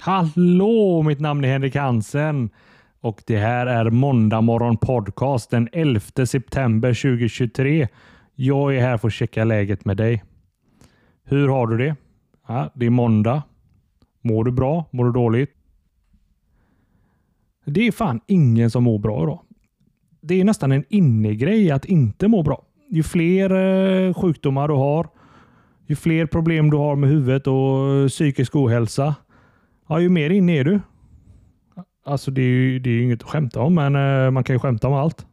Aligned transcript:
Hallå! 0.00 1.02
Mitt 1.02 1.20
namn 1.20 1.44
är 1.44 1.48
Henrik 1.48 1.76
Hansen 1.76 2.50
och 3.00 3.22
det 3.26 3.36
här 3.36 3.66
är 3.66 3.90
Måndag 3.90 4.40
morgon 4.40 4.76
podcast 4.76 5.50
den 5.50 5.68
11 5.72 6.00
september 6.26 6.88
2023. 6.88 7.88
Jag 8.34 8.76
är 8.76 8.80
här 8.80 8.96
för 8.96 9.08
att 9.08 9.14
checka 9.14 9.44
läget 9.44 9.84
med 9.84 9.96
dig. 9.96 10.24
Hur 11.24 11.48
har 11.48 11.66
du 11.66 11.76
det? 11.76 11.96
Ja, 12.48 12.70
det 12.74 12.86
är 12.86 12.90
måndag. 12.90 13.42
Mår 14.22 14.44
du 14.44 14.50
bra? 14.50 14.84
Mår 14.90 15.04
du 15.04 15.12
dåligt? 15.12 15.50
Det 17.64 17.86
är 17.86 17.92
fan 17.92 18.20
ingen 18.26 18.70
som 18.70 18.84
mår 18.84 18.98
bra 18.98 19.22
idag. 19.22 19.40
Det 20.20 20.40
är 20.40 20.44
nästan 20.44 20.72
en 20.72 20.84
innegrej 20.88 21.70
att 21.70 21.84
inte 21.84 22.28
må 22.28 22.42
bra. 22.42 22.64
Ju 22.90 23.02
fler 23.02 23.50
eh, 23.50 24.14
sjukdomar 24.14 24.68
du 24.68 24.74
har, 24.74 25.08
ju 25.86 25.96
fler 25.96 26.26
problem 26.26 26.70
du 26.70 26.76
har 26.76 26.96
med 26.96 27.10
huvudet 27.10 27.46
och 27.46 27.94
eh, 27.94 28.08
psykisk 28.08 28.56
ohälsa, 28.56 29.14
ja, 29.88 30.00
ju 30.00 30.08
mer 30.08 30.30
inne 30.30 30.52
är 30.52 30.64
du. 30.64 30.80
Alltså 32.04 32.30
det 32.30 32.42
är 32.42 32.46
ju 32.46 32.78
det 32.78 32.90
är 32.90 33.02
inget 33.02 33.22
att 33.22 33.28
skämta 33.28 33.60
om, 33.60 33.74
men 33.74 33.96
eh, 33.96 34.30
man 34.30 34.44
kan 34.44 34.54
ju 34.54 34.60
skämta 34.60 34.88
om 34.88 34.94
allt. 34.94 35.26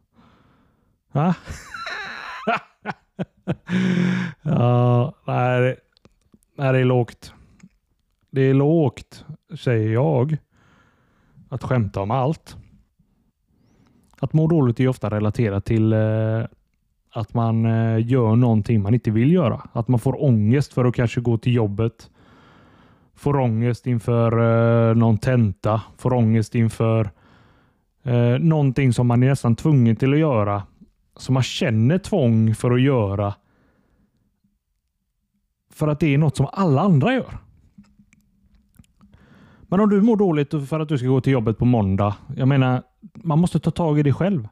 Ja, 1.12 1.34
ja, 4.42 5.14
nej, 5.26 5.76
nej, 6.56 6.72
det 6.72 6.78
är 6.78 6.84
lågt. 6.84 7.32
Det 8.30 8.40
är 8.40 8.54
lågt, 8.54 9.24
säger 9.58 9.92
jag. 9.92 10.36
Att 11.48 11.62
skämta 11.62 12.00
om 12.00 12.10
allt. 12.10 12.56
Att 14.20 14.32
må 14.32 14.46
dåligt 14.46 14.80
är 14.80 14.88
ofta 14.88 15.10
relaterat 15.10 15.64
till 15.64 15.92
eh, 15.92 16.44
att 17.12 17.34
man 17.34 17.66
eh, 17.66 18.06
gör 18.06 18.36
någonting 18.36 18.82
man 18.82 18.94
inte 18.94 19.10
vill 19.10 19.32
göra. 19.32 19.68
Att 19.72 19.88
man 19.88 20.00
får 20.00 20.24
ångest 20.24 20.72
för 20.72 20.84
att 20.84 20.94
kanske 20.94 21.20
gå 21.20 21.38
till 21.38 21.54
jobbet. 21.54 22.10
Får 23.16 23.36
ångest 23.36 23.86
inför 23.86 24.32
eh, 24.90 24.94
någon 24.96 25.18
tenta. 25.18 25.82
Får 25.98 26.12
ångest 26.12 26.54
inför 26.54 27.10
eh, 28.02 28.38
någonting 28.38 28.92
som 28.92 29.06
man 29.06 29.22
är 29.22 29.28
nästan 29.28 29.56
tvungen 29.56 29.96
till 29.96 30.12
att 30.12 30.18
göra. 30.18 30.62
Som 31.16 31.34
man 31.34 31.42
känner 31.42 31.98
tvång 31.98 32.54
för 32.54 32.70
att 32.70 32.80
göra. 32.80 33.34
För 35.72 35.88
att 35.88 36.00
det 36.00 36.14
är 36.14 36.18
något 36.18 36.36
som 36.36 36.46
alla 36.52 36.80
andra 36.80 37.14
gör. 37.14 37.38
Men 39.68 39.80
om 39.80 39.90
du 39.90 40.02
mår 40.02 40.16
dåligt 40.16 40.68
för 40.68 40.80
att 40.80 40.88
du 40.88 40.98
ska 40.98 41.06
gå 41.06 41.20
till 41.20 41.32
jobbet 41.32 41.58
på 41.58 41.64
måndag. 41.64 42.16
Jag 42.36 42.48
menar, 42.48 42.82
man 43.14 43.38
måste 43.38 43.60
ta 43.60 43.70
tag 43.70 43.98
i 43.98 44.02
det 44.02 44.12
själv. 44.12 44.48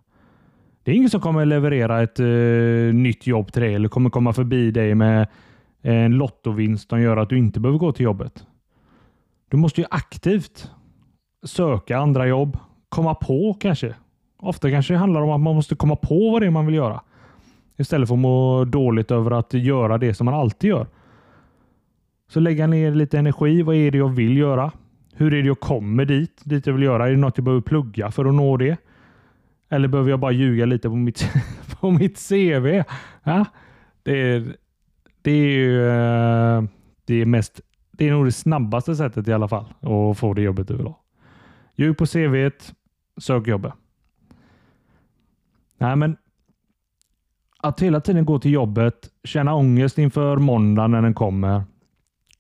Det 0.83 0.91
är 0.91 0.95
ingen 0.95 1.11
som 1.11 1.21
kommer 1.21 1.47
leverera 1.47 2.03
ett 2.03 2.21
eh, 2.21 2.95
nytt 2.95 3.27
jobb 3.27 3.53
till 3.53 3.63
dig 3.63 3.75
eller 3.75 3.89
kommer 3.89 4.11
komma 4.11 4.33
förbi 4.33 4.71
dig 4.71 4.95
med 4.95 5.21
eh, 5.83 5.95
en 5.95 6.13
lottovinst 6.13 6.89
som 6.89 7.01
gör 7.01 7.17
att 7.17 7.29
du 7.29 7.39
inte 7.39 7.61
behöver 7.61 7.79
gå 7.79 7.93
till 7.93 8.05
jobbet. 8.05 8.47
Du 9.49 9.57
måste 9.57 9.81
ju 9.81 9.87
aktivt 9.91 10.71
söka 11.43 11.99
andra 11.99 12.27
jobb, 12.27 12.59
komma 12.89 13.15
på 13.15 13.57
kanske. 13.61 13.95
Ofta 14.39 14.71
kanske 14.71 14.95
det 14.95 14.99
handlar 14.99 15.21
om 15.21 15.31
att 15.31 15.41
man 15.41 15.55
måste 15.55 15.75
komma 15.75 15.97
på 15.97 16.31
vad 16.31 16.43
det 16.43 16.47
är 16.47 16.51
man 16.51 16.67
vill 16.67 16.75
göra. 16.75 17.01
Istället 17.77 18.09
för 18.09 18.15
att 18.15 18.21
må 18.21 18.65
dåligt 18.65 19.11
över 19.11 19.31
att 19.31 19.55
göra 19.55 19.99
det 19.99 20.15
som 20.15 20.25
man 20.25 20.35
alltid 20.35 20.71
gör. 20.71 20.87
Så 22.29 22.41
lägga 22.41 22.67
ner 22.67 22.95
lite 22.95 23.19
energi. 23.19 23.63
Vad 23.63 23.77
är 23.77 23.91
det 23.91 23.99
jag 23.99 24.09
vill 24.09 24.37
göra? 24.37 24.73
Hur 25.15 25.35
är 25.35 25.43
det 25.43 25.49
jag 25.49 25.61
kommer 25.61 26.05
dit, 26.05 26.41
dit 26.45 26.67
jag 26.67 26.75
vill 26.75 26.83
göra? 26.83 27.07
Är 27.07 27.11
det 27.11 27.17
något 27.17 27.39
jag 27.39 27.45
behöver 27.45 27.63
plugga 27.63 28.11
för 28.11 28.25
att 28.25 28.35
nå 28.35 28.57
det? 28.57 28.77
Eller 29.69 29.89
behöver 29.89 30.11
jag 30.11 30.21
bara 30.21 30.33
ljuga 30.33 30.67
lite 30.67 30.89
på 30.89 30.97
mitt, 30.97 31.31
på 31.81 31.91
mitt 31.91 32.29
CV? 32.29 32.83
Ja, 33.25 33.45
det, 34.03 34.33
är, 34.33 34.57
det 35.23 35.31
är 35.31 35.47
ju 35.47 35.89
eh, 35.89 36.63
det 37.05 37.15
är 37.15 37.27
mest 37.27 37.61
det 37.97 38.09
är 38.09 38.13
nog 38.13 38.25
det 38.25 38.33
snabbaste 38.33 38.97
sättet 38.97 39.29
i 39.29 39.33
alla 39.33 39.49
fall 39.49 39.65
att 39.81 40.19
få 40.19 40.35
det 40.35 40.43
jobbet 40.43 40.69
du 40.69 40.77
vill 40.77 40.87
ha. 40.87 41.01
Ljug 41.77 41.99
på 41.99 42.07
CV, 42.07 42.51
sök 43.21 43.47
jobbet. 43.47 43.73
Nej, 45.79 45.97
men 45.97 46.17
att 47.59 47.81
hela 47.81 48.01
tiden 48.01 48.25
gå 48.25 48.39
till 48.39 48.53
jobbet, 48.53 49.11
känna 49.25 49.55
ångest 49.55 49.99
inför 49.99 50.37
måndagen 50.37 50.91
när 50.91 51.03
den 51.03 51.15
kommer. 51.15 51.63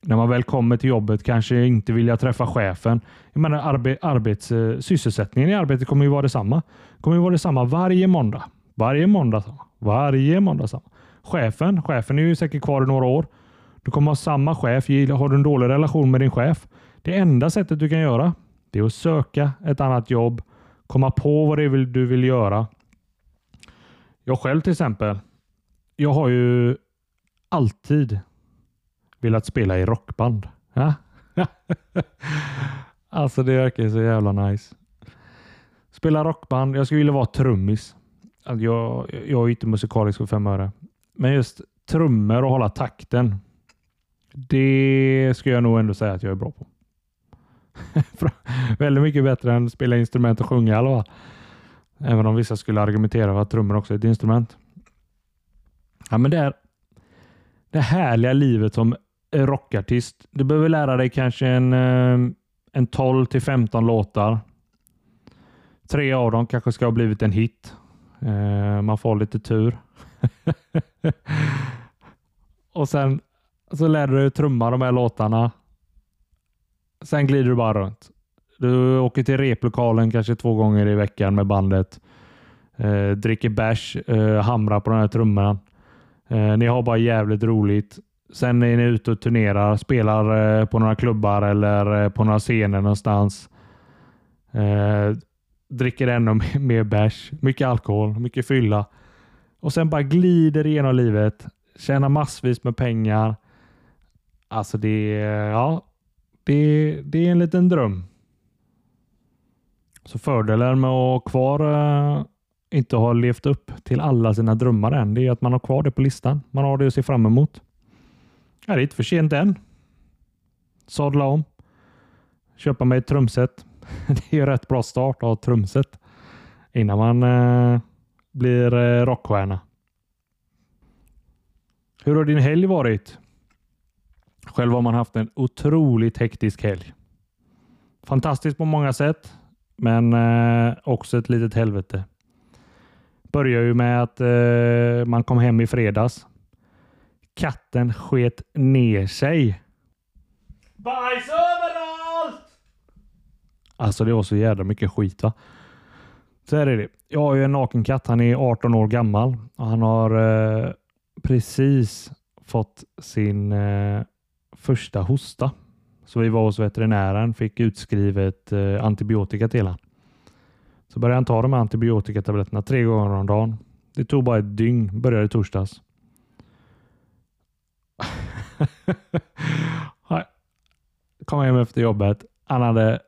När 0.00 0.16
man 0.16 0.28
väl 0.28 0.42
kommer 0.42 0.76
till 0.76 0.88
jobbet 0.88 1.22
kanske 1.22 1.66
inte 1.66 1.92
vilja 1.92 2.16
träffa 2.16 2.46
chefen. 2.46 3.00
Jag 3.32 3.40
menar, 3.40 3.58
arbe, 3.58 3.98
arbets, 4.02 4.52
sysselsättningen 4.80 5.50
i 5.50 5.54
arbetet 5.54 5.88
kommer 5.88 6.04
ju 6.04 6.10
vara 6.10 6.22
detsamma. 6.22 6.62
kommer 7.00 7.16
ju 7.16 7.22
vara 7.22 7.32
detsamma 7.32 7.64
varje 7.64 8.06
måndag. 8.06 8.42
Varje 8.74 9.06
måndag. 9.06 9.44
Varje 9.78 10.40
måndag. 10.40 10.66
Samma. 10.66 10.82
Chefen, 11.22 11.82
chefen 11.82 12.18
är 12.18 12.22
ju 12.22 12.36
säkert 12.36 12.62
kvar 12.62 12.82
i 12.82 12.86
några 12.86 13.06
år. 13.06 13.26
Du 13.84 13.90
kommer 13.90 14.10
ha 14.10 14.16
samma 14.16 14.54
chef. 14.54 14.88
Har 14.88 15.28
du 15.28 15.34
en 15.34 15.42
dålig 15.42 15.68
relation 15.68 16.10
med 16.10 16.20
din 16.20 16.30
chef? 16.30 16.68
Det 17.02 17.16
enda 17.16 17.50
sättet 17.50 17.78
du 17.78 17.88
kan 17.88 18.00
göra 18.00 18.34
det 18.74 18.80
är 18.80 18.84
att 18.84 18.94
söka 18.94 19.52
ett 19.64 19.80
annat 19.80 20.10
jobb, 20.10 20.42
komma 20.86 21.10
på 21.10 21.46
vad 21.46 21.58
det 21.58 21.64
är 21.64 21.68
du 21.68 22.06
vill 22.06 22.24
göra. 22.24 22.66
Jag 24.24 24.40
själv 24.40 24.60
till 24.60 24.70
exempel. 24.70 25.18
Jag 25.96 26.12
har 26.12 26.28
ju 26.28 26.76
alltid 27.48 28.20
velat 29.20 29.46
spela 29.46 29.78
i 29.78 29.84
rockband. 29.84 30.48
Ja? 30.76 30.94
alltså 33.08 33.42
det 33.42 33.56
verkar 33.56 33.88
så 33.88 34.00
jävla 34.00 34.32
nice. 34.32 34.74
Spela 35.90 36.24
rockband. 36.24 36.76
Jag 36.76 36.86
skulle 36.86 36.98
vilja 36.98 37.12
vara 37.12 37.26
trummis. 37.26 37.96
Alltså 38.44 38.64
jag, 38.64 39.10
jag 39.26 39.44
är 39.44 39.48
inte 39.48 39.66
musikalisk 39.66 40.18
för 40.18 40.26
fem 40.26 40.46
öre. 40.46 40.72
Men 41.12 41.32
just 41.32 41.60
trummor 41.88 42.42
och 42.42 42.50
hålla 42.50 42.68
takten. 42.68 43.36
Det 44.36 45.32
skulle 45.36 45.54
jag 45.54 45.62
nog 45.62 45.78
ändå 45.78 45.94
säga 45.94 46.12
att 46.12 46.22
jag 46.22 46.30
är 46.30 46.36
bra 46.36 46.50
på. 46.50 46.66
Väldigt 48.78 49.02
mycket 49.02 49.24
bättre 49.24 49.54
än 49.54 49.66
att 49.66 49.72
spela 49.72 49.96
instrument 49.96 50.40
och 50.40 50.46
sjunga 50.46 50.72
i 50.72 50.76
alla 50.76 50.88
fall. 50.88 51.14
Även 51.98 52.26
om 52.26 52.34
vissa 52.34 52.56
skulle 52.56 52.80
argumentera 52.80 53.32
för 53.32 53.42
att 53.42 53.50
trummor 53.50 53.76
också 53.76 53.94
är 53.94 53.98
ett 53.98 54.04
instrument. 54.04 54.56
Ja, 56.10 56.18
men 56.18 56.30
det 56.30 56.38
är 56.38 56.52
det 57.70 57.80
härliga 57.80 58.32
livet 58.32 58.74
som 58.74 58.96
rockartist. 59.32 60.26
Du 60.30 60.44
behöver 60.44 60.68
lära 60.68 60.96
dig 60.96 61.10
kanske 61.10 61.46
en, 61.46 61.72
eh, 61.72 62.30
en 62.72 62.86
12 62.86 63.26
till 63.26 63.42
15 63.42 63.86
låtar. 63.86 64.38
Tre 65.88 66.12
av 66.12 66.30
dem 66.30 66.46
kanske 66.46 66.72
ska 66.72 66.84
ha 66.84 66.92
blivit 66.92 67.22
en 67.22 67.32
hit. 67.32 67.74
Eh, 68.20 68.82
man 68.82 68.98
får 68.98 69.16
lite 69.16 69.38
tur. 69.38 69.78
och 72.72 72.88
sen 72.88 73.20
så 73.76 73.88
lär 73.88 74.06
du 74.06 74.16
dig 74.16 74.30
trumma 74.30 74.70
de 74.70 74.80
här 74.80 74.92
låtarna. 74.92 75.50
Sen 77.02 77.26
glider 77.26 77.50
du 77.50 77.54
bara 77.54 77.80
runt. 77.80 78.10
Du 78.58 78.98
åker 78.98 79.22
till 79.22 79.38
replokalen 79.38 80.10
kanske 80.10 80.34
två 80.34 80.54
gånger 80.54 80.86
i 80.86 80.94
veckan 80.94 81.34
med 81.34 81.46
bandet. 81.46 82.00
Eh, 82.76 83.10
dricker 83.10 83.48
bärs, 83.48 83.96
eh, 83.96 84.42
hamrar 84.42 84.80
på 84.80 84.90
den 84.90 85.00
här 85.00 85.08
trumman. 85.08 85.58
Eh, 86.28 86.56
ni 86.56 86.66
har 86.66 86.82
bara 86.82 86.96
jävligt 86.96 87.42
roligt. 87.42 87.98
Sen 88.32 88.62
är 88.62 88.76
ni 88.76 88.82
ute 88.82 89.10
och 89.10 89.20
turnerar, 89.20 89.76
spelar 89.76 90.58
eh, 90.60 90.66
på 90.66 90.78
några 90.78 90.94
klubbar 90.94 91.42
eller 91.42 92.04
eh, 92.04 92.08
på 92.08 92.24
några 92.24 92.38
scener 92.38 92.80
någonstans. 92.80 93.48
Eh, 94.52 95.16
dricker 95.68 96.08
ännu 96.08 96.34
mer 96.58 96.84
bärs, 96.84 97.30
mycket 97.40 97.68
alkohol, 97.68 98.18
mycket 98.18 98.46
fylla. 98.46 98.86
Och 99.60 99.72
sen 99.72 99.90
bara 99.90 100.02
glider 100.02 100.66
igenom 100.66 100.94
livet. 100.94 101.46
Tjänar 101.78 102.08
massvis 102.08 102.64
med 102.64 102.76
pengar. 102.76 103.36
Alltså 104.54 104.78
det, 104.78 105.10
ja, 105.52 105.84
det, 106.44 107.00
det 107.04 107.26
är 107.26 107.30
en 107.30 107.38
liten 107.38 107.68
dröm. 107.68 108.04
Så 110.04 110.18
fördelen 110.18 110.80
med 110.80 110.90
att 110.90 110.92
ha 110.92 111.20
kvar 111.20 111.60
eh, 111.60 112.24
inte 112.70 112.96
ha 112.96 113.12
levt 113.12 113.46
upp 113.46 113.70
till 113.84 114.00
alla 114.00 114.34
sina 114.34 114.54
drömmar 114.54 114.92
än, 114.92 115.14
det 115.14 115.26
är 115.26 115.30
att 115.30 115.40
man 115.40 115.52
har 115.52 115.58
kvar 115.58 115.82
det 115.82 115.90
på 115.90 116.02
listan. 116.02 116.40
Man 116.50 116.64
har 116.64 116.78
det 116.78 116.86
att 116.86 116.94
se 116.94 117.02
fram 117.02 117.26
emot. 117.26 117.62
Ja, 118.66 118.74
det 118.74 118.80
är 118.80 118.82
inte 118.82 118.96
för 118.96 119.02
sent 119.02 119.32
än. 119.32 119.58
Sadla 120.86 121.24
om. 121.24 121.44
Köpa 122.56 122.84
mig 122.84 122.98
ett 122.98 123.06
trumset. 123.06 123.64
Det 124.06 124.32
är 124.32 124.36
ju 124.36 124.46
rätt 124.46 124.68
bra 124.68 124.82
start 124.82 125.16
att 125.16 125.22
ha 125.22 125.32
ett 125.32 125.42
trumset 125.42 125.98
innan 126.72 126.98
man 126.98 127.22
eh, 127.22 127.80
blir 128.32 128.74
eh, 128.74 129.06
rockstjärna. 129.06 129.60
Hur 132.04 132.16
har 132.16 132.24
din 132.24 132.38
helg 132.38 132.66
varit? 132.66 133.18
Själv 134.46 134.72
har 134.72 134.82
man 134.82 134.94
haft 134.94 135.16
en 135.16 135.30
otroligt 135.34 136.18
hektisk 136.18 136.62
helg. 136.62 136.92
Fantastiskt 138.06 138.56
på 138.56 138.64
många 138.64 138.92
sätt, 138.92 139.32
men 139.76 140.12
eh, 140.12 140.74
också 140.84 141.18
ett 141.18 141.28
litet 141.28 141.54
helvete. 141.54 142.04
Börjar 143.22 143.62
ju 143.62 143.74
med 143.74 144.02
att 144.02 144.20
eh, 144.20 145.04
man 145.06 145.24
kom 145.24 145.38
hem 145.38 145.60
i 145.60 145.66
fredags. 145.66 146.26
Katten 147.34 147.94
sket 147.94 148.42
ner 148.54 149.06
sig. 149.06 149.62
Bajs 150.76 151.28
överallt! 151.28 152.44
Alltså 153.76 154.04
det 154.04 154.12
var 154.12 154.22
så 154.22 154.36
jävla 154.36 154.64
mycket 154.64 154.90
skit 154.90 155.22
va. 155.22 155.32
Så 156.50 156.56
här 156.56 156.66
är 156.66 156.76
det. 156.76 156.88
Jag 157.08 157.20
har 157.20 157.34
ju 157.34 157.44
en 157.44 157.52
naken 157.52 157.84
katt. 157.84 158.06
Han 158.06 158.20
är 158.20 158.50
18 158.50 158.74
år 158.74 158.88
gammal 158.88 159.36
och 159.56 159.66
han 159.66 159.82
har 159.82 160.10
eh, 160.10 160.72
precis 161.22 162.10
fått 162.44 162.84
sin 162.98 163.52
eh, 163.52 164.02
första 164.64 165.00
hosta. 165.00 165.50
Så 166.04 166.20
vi 166.20 166.28
var 166.28 166.42
hos 166.42 166.58
veterinären, 166.58 167.34
fick 167.34 167.60
utskrivet 167.60 168.52
eh, 168.52 168.84
antibiotika 168.84 169.48
till 169.48 169.62
honom. 169.62 169.78
Så 170.88 171.00
började 171.00 171.16
han 171.16 171.24
ta 171.24 171.42
de 171.42 171.52
här 171.52 171.60
antibiotikatabletterna 171.60 172.62
tre 172.62 172.82
gånger 172.82 173.10
om 173.10 173.26
dagen. 173.26 173.56
Det 173.94 174.04
tog 174.04 174.24
bara 174.24 174.38
ett 174.38 174.56
dygn, 174.56 175.00
började 175.00 175.24
i 175.24 175.28
torsdags. 175.28 175.82
Kom 181.24 181.40
hem 181.40 181.56
efter 181.56 181.80
jobbet. 181.80 182.24
Han 182.44 182.62
hade 182.62 183.00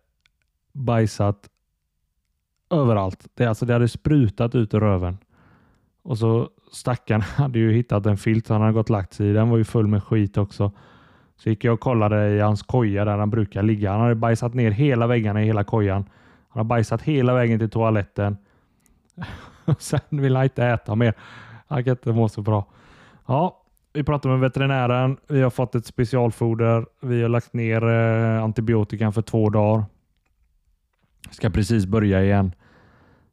bajsat 0.73 1.49
överallt. 2.70 3.26
Det, 3.35 3.47
alltså, 3.47 3.67
det 3.67 3.73
hade 3.73 3.88
sprutat 3.88 4.55
ut 4.55 4.75
ur 4.75 4.81
röven. 4.81 5.19
Och 6.02 6.19
så 6.19 6.50
stackaren 6.73 7.20
hade 7.20 7.59
ju 7.59 7.73
hittat 7.73 8.06
en 8.06 8.17
filt 8.17 8.49
han 8.49 8.61
hade 8.61 8.73
gått 8.73 8.91
lagt 8.91 9.12
sig 9.12 9.29
i. 9.29 9.32
Den 9.32 9.49
var 9.49 9.56
ju 9.56 9.64
full 9.64 9.87
med 9.87 10.02
skit 10.02 10.37
också. 10.37 10.73
Så 11.37 11.49
gick 11.49 11.65
jag 11.65 11.75
och 11.75 11.81
kollade 11.81 12.29
i 12.29 12.41
hans 12.41 12.62
koja 12.62 13.05
där 13.05 13.19
han 13.19 13.31
brukar 13.31 13.62
ligga. 13.62 13.93
Han 13.93 14.00
hade 14.00 14.15
bajsat 14.15 14.55
ner 14.55 14.71
hela 14.71 15.06
väggarna 15.06 15.43
i 15.43 15.47
hela 15.47 15.65
kojan. 15.65 16.05
Han 16.49 16.61
har 16.61 16.65
bajsat 16.65 17.03
hela 17.03 17.35
vägen 17.35 17.59
till 17.59 17.71
toaletten. 17.71 18.37
Sen 19.79 20.00
vill 20.11 20.37
han 20.37 20.44
inte 20.44 20.65
äta 20.65 20.94
mer. 20.94 21.15
Han 21.67 21.85
kan 21.85 21.91
inte 21.91 22.12
må 22.12 22.29
så 22.29 22.43
bra. 22.43 22.67
Ja, 23.27 23.62
vi 23.93 24.05
pratade 24.05 24.35
med 24.35 24.41
veterinären. 24.41 25.17
Vi 25.29 25.43
har 25.43 25.50
fått 25.50 25.75
ett 25.75 25.87
specialfoder. 25.87 26.87
Vi 27.00 27.23
har 27.23 27.29
lagt 27.29 27.53
ner 27.53 27.88
eh, 27.88 28.43
antibiotikan 28.43 29.12
för 29.12 29.23
två 29.23 29.50
dagar. 29.50 29.85
Ska 31.31 31.50
precis 31.50 31.87
börja 31.87 32.25
igen. 32.25 32.53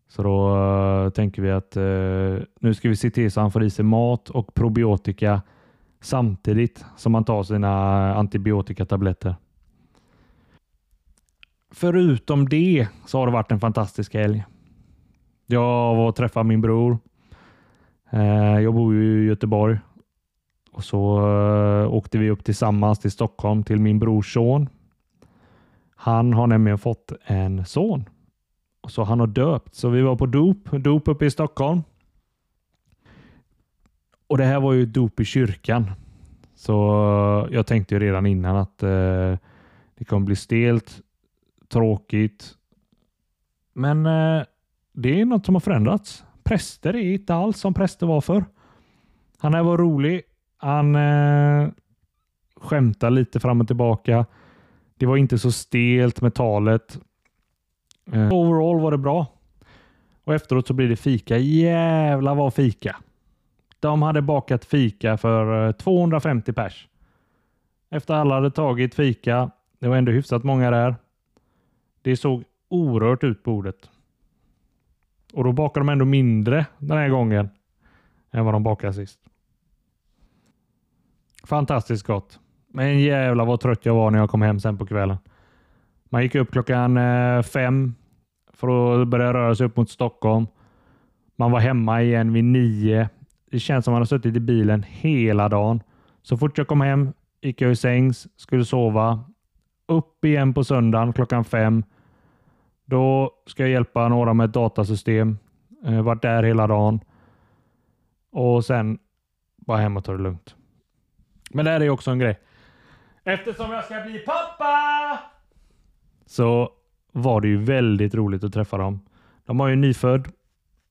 Så 0.07 0.23
då 0.23 0.57
uh, 0.57 1.09
tänker 1.09 1.41
vi 1.41 1.51
att 1.51 1.77
uh, 1.77 2.39
nu 2.59 2.73
ska 2.73 2.89
vi 2.89 2.95
se 2.95 3.09
till 3.09 3.31
så 3.31 3.41
han 3.41 3.51
får 3.51 3.63
i 3.63 3.69
sig 3.69 3.85
mat 3.85 4.29
och 4.29 4.53
probiotika 4.53 5.41
samtidigt 6.03 6.85
som 6.95 7.11
man 7.11 7.23
tar 7.23 7.43
sina 7.43 8.15
antibiotikatabletter. 8.15 9.35
Förutom 11.71 12.49
det 12.49 12.87
så 13.05 13.19
har 13.19 13.25
det 13.25 13.33
varit 13.33 13.51
en 13.51 13.59
fantastisk 13.59 14.13
helg. 14.13 14.43
Jag 15.45 15.95
var 15.95 16.07
och 16.07 16.15
träffade 16.15 16.43
min 16.43 16.61
bror. 16.61 16.97
Eh, 18.09 18.59
jag 18.59 18.73
bor 18.73 18.93
ju 18.93 19.23
i 19.23 19.27
Göteborg 19.27 19.79
och 20.71 20.83
så 20.83 21.17
eh, 21.19 21.93
åkte 21.93 22.17
vi 22.17 22.29
upp 22.29 22.43
tillsammans 22.43 22.99
till 22.99 23.11
Stockholm 23.11 23.63
till 23.63 23.79
min 23.79 23.99
brors 23.99 24.33
son. 24.33 24.69
Han 25.95 26.33
har 26.33 26.47
nämligen 26.47 26.77
fått 26.77 27.13
en 27.25 27.65
son 27.65 28.09
och 28.81 28.91
så 28.91 29.03
han 29.03 29.19
har 29.19 29.27
döpt. 29.27 29.75
Så 29.75 29.89
vi 29.89 30.01
var 30.01 30.15
på 30.15 30.25
dop, 30.25 30.71
dop 30.71 31.07
uppe 31.07 31.25
i 31.25 31.31
Stockholm. 31.31 31.83
Och 34.27 34.37
det 34.37 34.45
här 34.45 34.59
var 34.59 34.73
ju 34.73 34.85
dop 34.85 35.19
i 35.19 35.25
kyrkan. 35.25 35.91
Så 36.55 36.73
eh, 37.49 37.55
jag 37.55 37.67
tänkte 37.67 37.95
ju 37.95 37.99
redan 37.99 38.25
innan 38.25 38.55
att 38.55 38.83
eh, 38.83 39.37
det 39.95 40.05
kommer 40.05 40.25
bli 40.25 40.35
stelt, 40.35 41.01
tråkigt. 41.69 42.51
Men 43.73 44.05
eh, 44.05 44.43
det 44.93 45.21
är 45.21 45.25
något 45.25 45.45
som 45.45 45.55
har 45.55 45.59
förändrats. 45.59 46.23
Präster 46.43 46.95
är 46.95 47.13
inte 47.13 47.33
alls 47.33 47.59
som 47.59 47.73
präster 47.73 48.07
var 48.07 48.21
för. 48.21 48.45
Han 49.37 49.53
här 49.53 49.63
var 49.63 49.77
rolig. 49.77 50.21
Han 50.57 50.95
eh, 50.95 51.69
skämtade 52.55 53.15
lite 53.15 53.39
fram 53.39 53.61
och 53.61 53.67
tillbaka. 53.67 54.25
Det 54.97 55.05
var 55.05 55.17
inte 55.17 55.37
så 55.37 55.51
stelt 55.51 56.21
med 56.21 56.33
talet. 56.33 56.99
Eh, 58.11 58.33
overall 58.33 58.79
var 58.79 58.91
det 58.91 58.97
bra. 58.97 59.27
Och 60.23 60.33
efteråt 60.33 60.67
så 60.67 60.73
blir 60.73 60.89
det 60.89 60.95
fika. 60.95 61.37
Jävlar 61.37 62.35
vad 62.35 62.53
fika. 62.53 62.95
De 63.83 64.01
hade 64.01 64.21
bakat 64.21 64.65
fika 64.65 65.17
för 65.17 65.67
eh, 65.67 65.71
250 65.71 66.53
pers. 66.53 66.87
Efter 67.89 68.13
alla 68.13 68.35
hade 68.35 68.51
tagit 68.51 68.95
fika. 68.95 69.51
Det 69.79 69.87
var 69.87 69.97
ändå 69.97 70.11
hyfsat 70.11 70.43
många 70.43 70.71
där. 70.71 70.95
Det 72.01 72.17
såg 72.17 72.43
orört 72.69 73.23
ut 73.23 73.43
bordet. 73.43 73.89
Och 75.33 75.43
då 75.43 75.51
bakar 75.51 75.81
de 75.81 75.89
ändå 75.89 76.05
mindre 76.05 76.65
den 76.77 76.97
här 76.97 77.09
gången 77.09 77.49
än 78.31 78.45
vad 78.45 78.53
de 78.53 78.63
bakade 78.63 78.93
sist. 78.93 79.19
Fantastiskt 81.43 82.07
gott. 82.07 82.39
Men 82.67 82.99
jävlar 82.99 83.45
vad 83.45 83.59
trött 83.59 83.85
jag 83.85 83.95
var 83.95 84.11
när 84.11 84.19
jag 84.19 84.29
kom 84.29 84.41
hem 84.41 84.59
sen 84.59 84.77
på 84.77 84.85
kvällen. 84.85 85.17
Man 86.05 86.23
gick 86.23 86.35
upp 86.35 86.51
klockan 86.51 86.97
eh, 86.97 87.41
fem 87.41 87.95
för 88.53 89.01
att 89.01 89.07
börja 89.07 89.33
röra 89.33 89.55
sig 89.55 89.65
upp 89.65 89.77
mot 89.77 89.89
Stockholm. 89.89 90.47
Man 91.35 91.51
var 91.51 91.59
hemma 91.59 92.01
igen 92.01 92.33
vid 92.33 92.43
nio. 92.43 93.09
Det 93.53 93.59
känns 93.59 93.85
som 93.85 93.91
man 93.91 94.01
har 94.01 94.05
suttit 94.05 94.35
i 94.35 94.39
bilen 94.39 94.83
hela 94.87 95.49
dagen. 95.49 95.83
Så 96.21 96.37
fort 96.37 96.57
jag 96.57 96.67
kom 96.67 96.81
hem 96.81 97.13
gick 97.41 97.61
jag 97.61 97.71
i 97.71 97.75
sängs, 97.75 98.27
skulle 98.35 98.65
sova. 98.65 99.23
Upp 99.87 100.25
igen 100.25 100.53
på 100.53 100.63
söndagen 100.63 101.13
klockan 101.13 101.43
fem. 101.45 101.83
Då 102.85 103.31
ska 103.47 103.63
jag 103.63 103.69
hjälpa 103.69 104.07
några 104.07 104.33
med 104.33 104.45
ett 104.45 104.53
datasystem. 104.53 105.37
Eh, 105.85 106.01
varit 106.01 106.21
där 106.21 106.43
hela 106.43 106.67
dagen. 106.67 106.99
Och 108.31 108.65
sen 108.65 108.99
bara 109.57 109.77
hem 109.77 109.97
och 109.97 110.03
ta 110.03 110.11
det 110.11 110.23
lugnt. 110.23 110.55
Men 111.51 111.65
det 111.65 111.71
här 111.71 111.81
är 111.81 111.89
också 111.89 112.11
en 112.11 112.19
grej. 112.19 112.39
Eftersom 113.23 113.71
jag 113.71 113.85
ska 113.85 114.01
bli 114.01 114.19
pappa! 114.19 115.19
så 116.25 116.69
var 117.11 117.41
det 117.41 117.47
ju 117.47 117.57
väldigt 117.57 118.15
roligt 118.15 118.43
att 118.43 118.53
träffa 118.53 118.77
dem. 118.77 118.99
De 119.45 119.59
har 119.59 119.67
ju 119.67 119.73
en 119.73 119.81
nyfödd, 119.81 120.27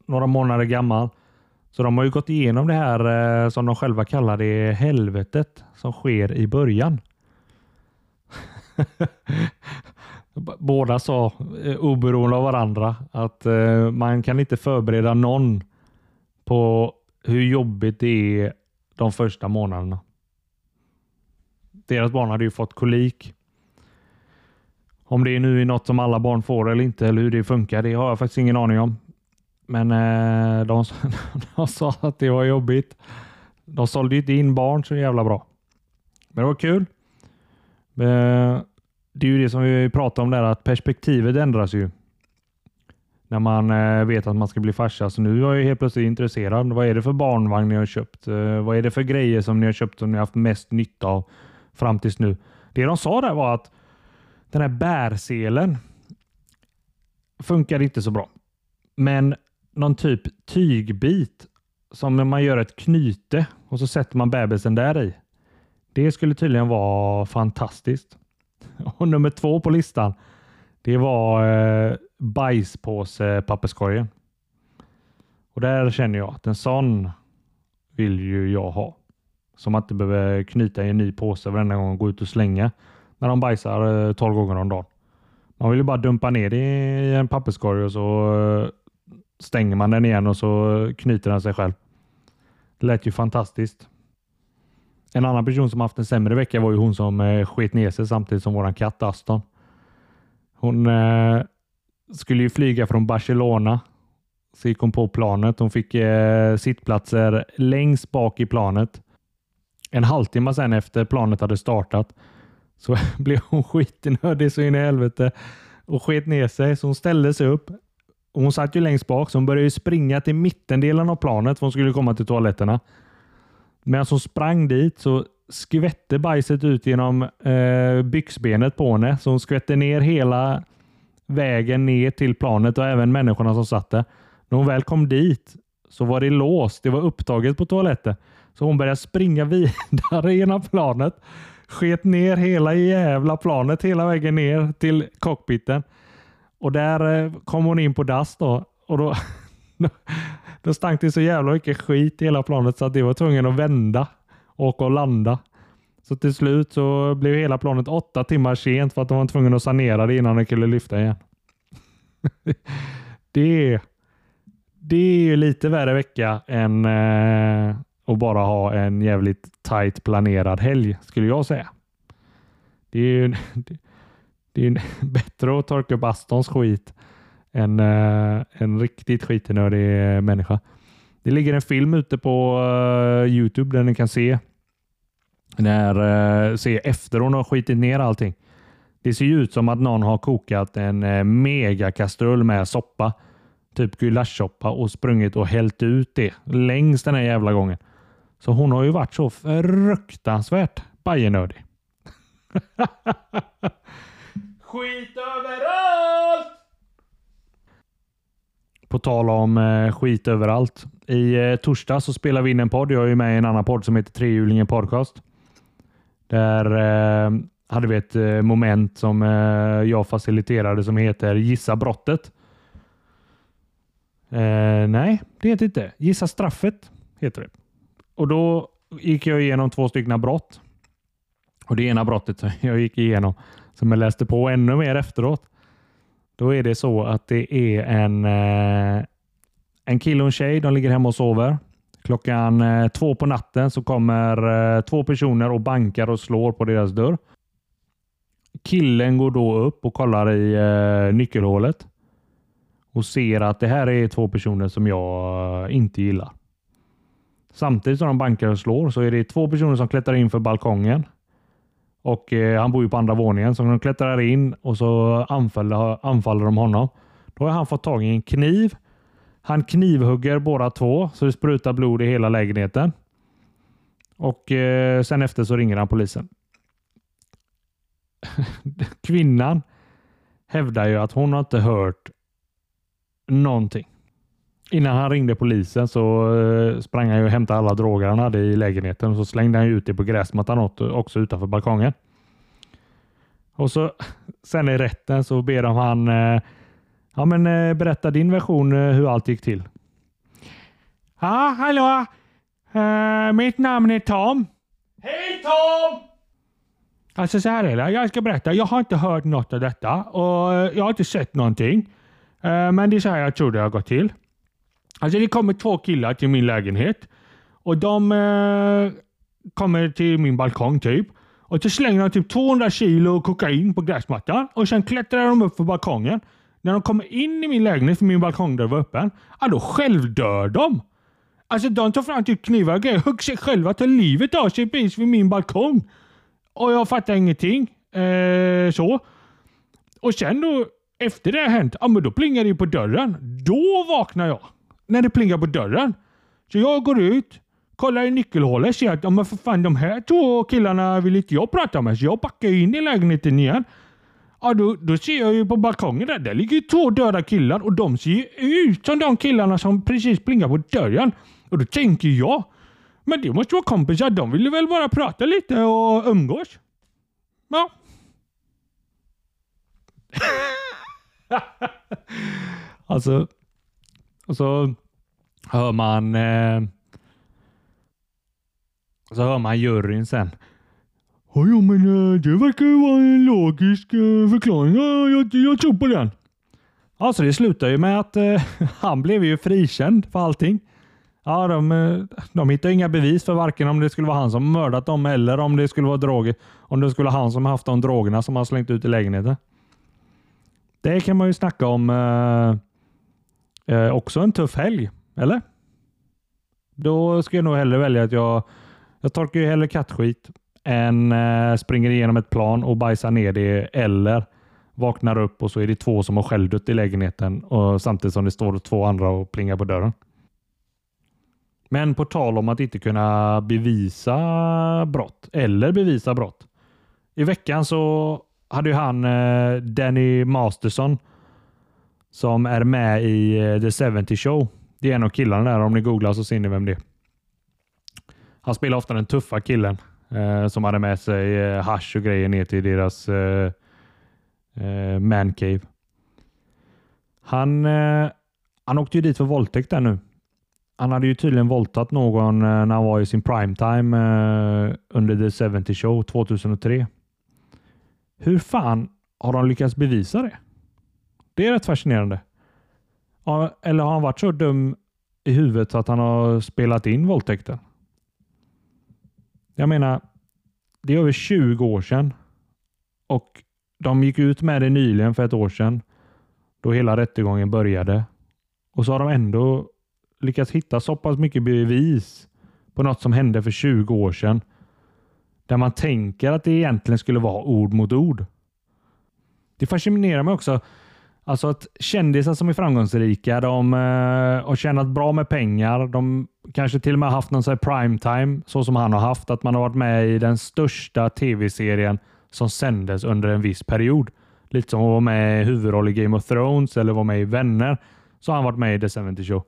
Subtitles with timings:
[0.07, 1.09] några månader gammal.
[1.73, 5.65] Så de har ju gått igenom det här eh, som de själva kallar det helvetet
[5.77, 7.01] som sker i början.
[10.59, 11.33] Båda sa,
[11.65, 15.63] eh, oberoende av varandra, att eh, man kan inte förbereda någon
[16.45, 16.93] på
[17.25, 18.53] hur jobbigt det är
[18.97, 20.01] de första månaderna.
[21.71, 23.35] Deras barn hade ju fått kolik
[25.13, 27.83] om det nu är något som alla barn får eller inte eller hur det funkar,
[27.83, 28.97] det har jag faktiskt ingen aning om.
[29.73, 30.85] Men eh, de,
[31.57, 32.97] de sa att det var jobbigt.
[33.65, 35.47] De sålde inte in barn så jävla bra.
[36.29, 36.87] Men det var kul.
[38.01, 38.61] Eh,
[39.13, 41.91] det är ju det som vi pratade om där, att perspektivet ändras ju.
[43.29, 45.11] När man eh, vet att man ska bli farsa.
[45.11, 46.73] Så nu är jag helt plötsligt intresserad.
[46.73, 48.27] Vad är det för barnvagn ni har köpt?
[48.63, 51.07] Vad är det för grejer som ni har köpt som ni har haft mest nytta
[51.07, 51.25] av
[51.75, 52.37] fram tills nu?
[52.73, 53.71] Det de sa där var att
[54.51, 55.77] den här bärselen
[57.39, 58.29] funkar inte så bra.
[58.97, 59.35] Men
[59.73, 61.47] någon typ tygbit
[61.91, 65.15] som när man gör ett knyte och så sätter man bebisen där i.
[65.93, 68.19] Det skulle tydligen vara fantastiskt.
[68.99, 70.15] Och nummer två på listan,
[70.83, 74.09] det var eh, bajspåse papperskorgen.
[75.55, 77.11] Och där känner jag att en sån
[77.97, 78.97] vill ju jag ha.
[79.57, 82.29] Som att inte behöver knyta i en ny påse varenda gång och gå ut och
[82.29, 82.71] slänga
[83.19, 84.85] när de bajsar eh, 12 gånger om dagen.
[85.57, 88.69] Man vill ju bara dumpa ner det i en papperskorg och så eh,
[89.43, 91.73] stänger man den igen och så knyter den sig själv.
[92.79, 93.89] Det lät ju fantastiskt.
[95.15, 97.91] En annan person som haft en sämre vecka var ju hon som eh, sket ner
[97.91, 99.41] sig samtidigt som våran katt Aston.
[100.55, 101.43] Hon eh,
[102.13, 103.81] skulle ju flyga från Barcelona.
[104.57, 105.59] Så gick hon på planet.
[105.59, 109.03] Hon fick eh, sittplatser längst bak i planet.
[109.91, 112.15] En halvtimme sen efter planet hade startat
[112.77, 115.31] så blev hon skitnödig så in i helvete
[115.85, 116.77] och sket ner sig.
[116.77, 117.71] Så hon ställde sig upp.
[118.35, 121.73] Hon satt ju längst bak så hon började springa till mittendelen av planet för hon
[121.73, 122.81] skulle komma till toaletterna.
[123.83, 129.19] Medan hon sprang dit så skvätte bajset ut genom eh, byxbenet på henne.
[129.19, 130.63] Så hon skvätte ner hela
[131.27, 134.05] vägen ner till planet och även människorna som satt där.
[134.49, 135.57] När hon väl kom dit
[135.89, 136.83] så var det låst.
[136.83, 138.15] Det var upptaget på toaletten.
[138.55, 139.45] Så hon började springa
[139.91, 141.15] vidare genom planet.
[141.69, 145.83] Sket ner hela jävla planet hela vägen ner till cockpiten.
[146.63, 148.65] Och där eh, kom hon in på dass då.
[148.89, 149.15] Och då,
[150.63, 153.47] då stank det så jävla mycket skit i hela planet så att det var tvungen
[153.47, 154.09] att vända
[154.47, 155.39] och, och landa.
[156.03, 159.57] Så till slut så blev hela planet åtta timmar sent för att de var tvungna
[159.57, 161.15] att sanera det innan de kunde lyfta igen.
[163.33, 163.81] det,
[164.79, 167.77] det är ju lite värre vecka än eh,
[168.07, 171.69] att bara ha en jävligt tight planerad helg skulle jag säga.
[172.91, 173.35] Det är ju
[174.53, 176.95] det, är är bättre att torka upp Astons skit
[177.53, 180.61] än eh, uh, en riktigt skitnödig eh, människa.
[181.23, 184.39] Det ligger en film ute på uh, Youtube där ni kan se
[185.57, 185.99] när,
[186.51, 188.35] uh, se efter hon har skitit ner allting.
[189.03, 193.13] Det ser ju ut som att någon har kokat en uh, megakastrull med soppa,
[193.75, 197.79] typ gulaschsoppa och sprungit och hällt ut det längs den här jävla gången.
[198.39, 201.65] Så hon har ju varit så fruktansvärt bajenördig.
[204.73, 206.47] Skit överallt!
[208.89, 210.85] På tal om eh, skit överallt.
[211.07, 212.93] I eh, torsdag så spelar vi in en podd.
[212.93, 215.23] Jag är ju med i en annan podd som heter Trehjulingen Podcast.
[216.27, 216.65] Där
[217.27, 217.31] eh,
[217.69, 219.29] hade vi ett eh, moment som eh,
[219.91, 222.33] jag faciliterade som heter Gissa brottet.
[224.31, 225.93] Eh, nej, det heter inte.
[225.97, 227.49] Gissa straffet heter det.
[228.15, 228.69] Och Då
[229.01, 230.61] gick jag igenom två stycken brott.
[231.67, 233.35] Och Det ena brottet jag gick igenom
[233.83, 235.43] som jag läste på ännu mer efteråt.
[236.37, 239.05] Då är det så att det är en, eh,
[239.85, 240.61] en kille och en tjej.
[240.61, 241.59] De ligger hemma och sover.
[242.03, 246.65] Klockan eh, två på natten så kommer eh, två personer och bankar och slår på
[246.65, 247.19] deras dörr.
[248.63, 251.87] Killen går då upp och kollar i eh, nyckelhålet
[252.93, 256.31] och ser att det här är två personer som jag eh, inte gillar.
[257.53, 260.39] Samtidigt som de bankar och slår så är det två personer som klättrar in för
[260.39, 261.05] balkongen
[262.03, 266.07] och eh, Han bor ju på andra våningen, så de klättrar in och så anfaller,
[266.07, 266.89] anfaller de honom.
[267.35, 268.75] Då har han fått tag i en kniv.
[269.43, 272.93] Han knivhugger båda två så det sprutar blod i hela lägenheten.
[274.17, 276.29] Och eh, Sen efter så ringer han polisen.
[279.03, 279.63] Kvinnan
[280.47, 282.11] hävdar ju att hon har inte hört
[283.27, 283.89] någonting.
[284.73, 288.57] Innan han ringde polisen så eh, sprang han och hämtade alla droger han hade i
[288.57, 291.93] lägenheten och så slängde han ut det på gräsmattan också utanför balkongen.
[293.55, 293.93] Och så
[294.43, 296.41] sen i rätten så ber de han eh,
[297.17, 299.63] ja, men, eh, berätta din version hur allt gick till.
[301.21, 302.07] Ja, hallå.
[302.77, 304.47] Uh, mitt namn är Tom.
[305.03, 306.01] Hej Tom!
[307.15, 307.91] Alltså så här är det.
[307.91, 308.53] Jag ska berätta.
[308.53, 311.79] Jag har inte hört något av detta och jag har inte sett någonting.
[312.45, 314.13] Uh, men det är så här jag tror det har gått till.
[315.03, 317.09] Alltså det kommer två killar till min lägenhet
[317.63, 318.91] och de eh,
[319.55, 321.07] kommer till min balkong typ.
[321.41, 325.57] Och så slänger de typ 200 kilo kokain på gräsmattan och sen klättrar de upp
[325.57, 326.21] för balkongen.
[326.61, 330.49] När de kommer in i min lägenhet, för min balkongdörr var öppen, ja, då självdör
[330.49, 330.81] de.
[331.49, 334.67] Alltså de tar fram typ knivar och grejer, hugger sig själva, tar livet av sig
[334.67, 335.91] precis vid min balkong.
[336.53, 337.71] Och jag fattar ingenting.
[338.03, 338.99] Eh, så.
[340.01, 340.67] Och sen då,
[340.99, 343.17] efter det har hänt, ja men då plingar det på dörren.
[343.45, 344.41] Då vaknar jag
[344.93, 345.95] när det plingar på dörren.
[346.53, 347.41] Så jag går ut,
[347.77, 351.35] kollar i nyckelhålet och ser att men för fan, de här två killarna vill inte
[351.35, 351.99] jag prata med.
[351.99, 353.65] Så jag backar in i lägenheten igen.
[354.41, 357.73] Ja, då, då ser jag ju på balkongen där, där ligger två döda killar och
[357.73, 358.25] de ser ju
[358.71, 361.13] ut som de killarna som precis plingar på dörren.
[361.49, 362.45] Och då tänker jag,
[363.05, 364.11] men det måste vara kompisar.
[364.11, 366.59] De ville väl bara prata lite och umgås.
[367.49, 367.71] Ja.
[372.87, 373.27] alltså,
[374.27, 374.75] alltså,
[375.49, 376.63] hör man eh,
[379.11, 380.31] så hör man juryn sen.
[381.35, 384.75] Ja, ja men eh, det verkar ju vara en logisk eh, förklaring.
[384.75, 386.11] Ja, jag, jag tror på den.
[386.99, 388.43] Alltså det slutar ju med att eh,
[388.79, 390.61] han blev ju frikänd för allting.
[391.25, 391.99] Ja, de, eh,
[392.33, 395.41] de hittar inga bevis för varken om det skulle vara han som mördat dem eller
[395.41, 396.35] om det skulle vara droger.
[396.59, 399.37] Om det skulle vara han som haft de drogerna som han slängt ut i lägenheten.
[400.81, 401.91] Det kan man ju snacka om
[403.67, 405.43] Eh, också en tuff helg, eller?
[406.75, 408.43] Då ska jag nog hellre välja att jag,
[409.01, 410.31] jag torkar ju hellre kattskit
[410.65, 414.25] än eh, springer igenom ett plan och bajsar ner det eller
[414.75, 418.25] vaknar upp och så är det två som har självdött i lägenheten och samtidigt som
[418.25, 419.93] det står två andra och plingar på dörren.
[421.69, 426.47] Men på tal om att inte kunna bevisa brott eller bevisa brott.
[427.15, 430.99] I veckan så hade ju han eh, Danny Masterson
[432.11, 434.49] som är med i eh, The 70 Show.
[434.83, 435.61] Det är en av killarna där.
[435.61, 436.79] Om ni googlar så ser ni vem det är.
[438.41, 439.77] Han spelar ofta den tuffa killen
[440.11, 443.53] eh, som hade med sig eh, hash och grejer ner till deras eh,
[444.55, 445.61] eh, mancave.
[447.21, 448.11] Han, eh,
[448.65, 449.99] han åkte ju dit för våldtäkt där nu.
[450.77, 455.31] Han hade ju tydligen våldtagit någon eh, när han var i sin primetime eh, under
[455.31, 456.87] The 70 Show 2003.
[458.19, 460.37] Hur fan har de lyckats bevisa det?
[461.35, 462.21] Det är rätt fascinerande.
[463.63, 464.77] Eller har han varit så dum
[465.25, 467.59] i huvudet att han har spelat in våldtäkten?
[469.55, 470.01] Jag menar,
[470.83, 472.15] det är över 20 år sedan
[473.07, 473.43] och
[473.79, 475.83] de gick ut med det nyligen för ett år sedan
[476.61, 478.05] då hela rättegången började.
[478.73, 479.69] Och så har de ändå
[480.21, 482.29] lyckats hitta så pass mycket bevis
[482.75, 484.41] på något som hände för 20 år sedan
[485.47, 488.25] där man tänker att det egentligen skulle vara ord mot ord.
[489.57, 490.61] Det fascinerar mig också
[491.25, 493.79] Alltså att kändisar som är framgångsrika, de eh,
[494.47, 495.87] har tjänat bra med pengar.
[495.87, 499.31] De kanske till och med haft någon primetime, så som han har haft.
[499.31, 501.99] Att man har varit med i den största tv-serien
[502.31, 504.11] som sändes under en viss period.
[504.51, 507.25] Lite som att vara med i huvudroll i Game of Thrones eller vara med i
[507.25, 507.79] Vänner.
[508.21, 509.45] Så har han varit med i The 70 Show.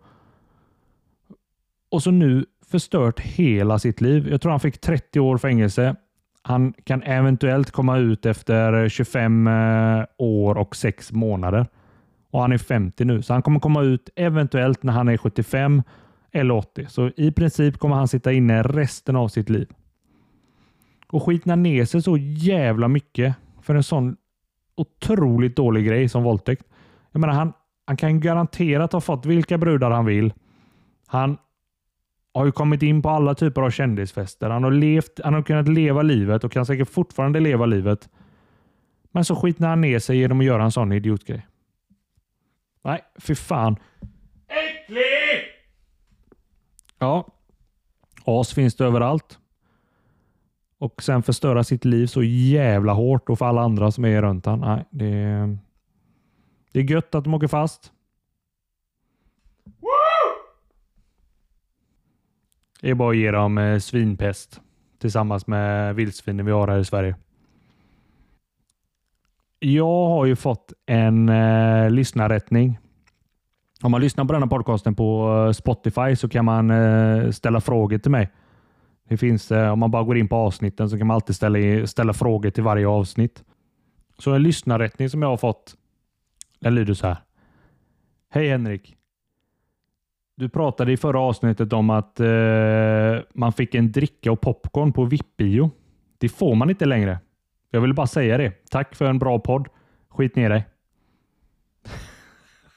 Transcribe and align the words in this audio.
Och 1.90 2.02
så 2.02 2.10
nu 2.10 2.44
förstört 2.70 3.20
hela 3.20 3.78
sitt 3.78 4.00
liv. 4.00 4.28
Jag 4.30 4.40
tror 4.40 4.50
han 4.50 4.60
fick 4.60 4.80
30 4.80 5.20
år 5.20 5.38
fängelse. 5.38 5.96
Han 6.46 6.74
kan 6.84 7.02
eventuellt 7.02 7.70
komma 7.70 7.98
ut 7.98 8.26
efter 8.26 8.88
25 8.88 9.46
eh, 9.46 10.04
år 10.18 10.58
och 10.58 10.76
6 10.76 11.12
månader. 11.12 11.66
Och 12.30 12.40
Han 12.40 12.52
är 12.52 12.58
50 12.58 13.04
nu, 13.04 13.22
så 13.22 13.32
han 13.32 13.42
kommer 13.42 13.60
komma 13.60 13.82
ut 13.82 14.08
eventuellt 14.16 14.82
när 14.82 14.92
han 14.92 15.08
är 15.08 15.16
75 15.16 15.82
eller 16.32 16.54
80. 16.54 16.86
Så 16.88 17.10
i 17.16 17.32
princip 17.32 17.78
kommer 17.78 17.96
han 17.96 18.08
sitta 18.08 18.32
inne 18.32 18.62
resten 18.62 19.16
av 19.16 19.28
sitt 19.28 19.50
liv. 19.50 19.68
Och 21.08 21.22
skitna 21.22 21.56
ner 21.56 21.84
sig 21.84 22.02
så 22.02 22.16
jävla 22.16 22.88
mycket 22.88 23.34
för 23.62 23.74
en 23.74 23.82
sån 23.82 24.16
otroligt 24.76 25.56
dålig 25.56 25.86
grej 25.86 26.08
som 26.08 26.22
våldtäkt. 26.22 26.66
Jag 27.12 27.20
menar, 27.20 27.34
han, 27.34 27.52
han 27.86 27.96
kan 27.96 28.20
garanterat 28.20 28.92
ha 28.92 29.00
fått 29.00 29.26
vilka 29.26 29.58
brudar 29.58 29.90
han 29.90 30.04
vill. 30.06 30.32
Han 31.06 31.36
har 32.34 32.44
ju 32.46 32.52
kommit 32.52 32.82
in 32.82 33.02
på 33.02 33.10
alla 33.10 33.34
typer 33.34 33.62
av 33.62 33.70
kändisfester. 33.70 34.50
Han 34.50 34.64
har, 34.64 34.70
levt, 34.70 35.20
han 35.24 35.34
har 35.34 35.42
kunnat 35.42 35.68
leva 35.68 36.02
livet 36.02 36.44
och 36.44 36.52
kan 36.52 36.66
säkert 36.66 36.88
fortfarande 36.88 37.40
leva 37.40 37.66
livet. 37.66 38.08
Men 39.12 39.24
så 39.24 39.36
skiter 39.36 39.66
han 39.66 39.80
ner 39.80 39.98
sig 39.98 40.18
genom 40.18 40.40
att 40.40 40.46
göra 40.46 40.64
en 40.64 40.72
sån 40.72 40.92
idiotgrej. 40.92 41.46
Nej, 42.84 43.00
för 43.14 43.34
fan. 43.34 43.76
Äcklig! 44.48 45.44
Ja, 46.98 47.26
as 48.24 48.54
finns 48.54 48.76
det 48.76 48.84
överallt. 48.84 49.38
Och 50.78 51.02
sen 51.02 51.22
förstöra 51.22 51.64
sitt 51.64 51.84
liv 51.84 52.06
så 52.06 52.22
jävla 52.22 52.92
hårt 52.92 53.28
och 53.28 53.38
för 53.38 53.46
alla 53.46 53.62
andra 53.62 53.90
som 53.90 54.04
är 54.04 54.22
runt 54.22 54.46
han. 54.46 54.60
Nej, 54.60 54.84
det, 54.90 55.06
är, 55.06 55.58
det 56.72 56.80
är 56.80 56.84
gött 56.84 57.14
att 57.14 57.24
de 57.24 57.34
åker 57.34 57.48
fast. 57.48 57.92
Det 62.84 62.90
är 62.90 62.94
bara 62.94 63.10
att 63.10 63.16
ge 63.16 63.30
dem 63.30 63.58
eh, 63.58 63.78
svinpest 63.78 64.60
tillsammans 64.98 65.46
med 65.46 65.94
vildsvinen 65.94 66.46
vi 66.46 66.52
har 66.52 66.68
här 66.68 66.78
i 66.78 66.84
Sverige. 66.84 67.16
Jag 69.58 70.08
har 70.08 70.26
ju 70.26 70.36
fått 70.36 70.72
en 70.86 71.28
eh, 71.28 71.90
lyssnarrättning. 71.90 72.78
Om 73.82 73.90
man 73.90 74.00
lyssnar 74.00 74.24
på 74.24 74.32
denna 74.32 74.46
podcasten 74.46 74.94
på 74.94 75.34
eh, 75.46 75.52
Spotify 75.52 76.16
så 76.16 76.28
kan 76.28 76.44
man 76.44 76.70
eh, 76.70 77.30
ställa 77.30 77.60
frågor 77.60 77.98
till 77.98 78.10
mig. 78.10 78.30
Det 79.08 79.16
finns, 79.16 79.52
eh, 79.52 79.72
om 79.72 79.78
man 79.78 79.90
bara 79.90 80.02
går 80.02 80.18
in 80.18 80.28
på 80.28 80.36
avsnitten 80.36 80.90
så 80.90 80.98
kan 80.98 81.06
man 81.06 81.14
alltid 81.14 81.36
ställa, 81.36 81.86
ställa 81.86 82.12
frågor 82.12 82.50
till 82.50 82.62
varje 82.62 82.88
avsnitt. 82.88 83.44
Så 84.18 84.32
en 84.32 84.42
lyssnarrättning 84.42 85.10
som 85.10 85.22
jag 85.22 85.28
har 85.28 85.36
fått, 85.36 85.74
den 86.60 86.74
lyder 86.74 86.94
så 86.94 87.06
här. 87.06 87.16
Hej 88.30 88.48
Henrik! 88.48 88.96
Du 90.36 90.48
pratade 90.48 90.92
i 90.92 90.96
förra 90.96 91.20
avsnittet 91.20 91.72
om 91.72 91.90
att 91.90 92.20
eh, 92.20 93.18
man 93.34 93.52
fick 93.52 93.74
en 93.74 93.92
dricka 93.92 94.32
och 94.32 94.40
popcorn 94.40 94.92
på 94.92 95.04
VIP-bio. 95.04 95.70
Det 96.18 96.28
får 96.28 96.54
man 96.54 96.70
inte 96.70 96.84
längre. 96.84 97.18
Jag 97.70 97.80
ville 97.80 97.94
bara 97.94 98.06
säga 98.06 98.38
det. 98.38 98.70
Tack 98.70 98.94
för 98.94 99.04
en 99.04 99.18
bra 99.18 99.38
podd. 99.38 99.68
Skit 100.08 100.36
ner 100.36 100.50
dig. 100.50 100.66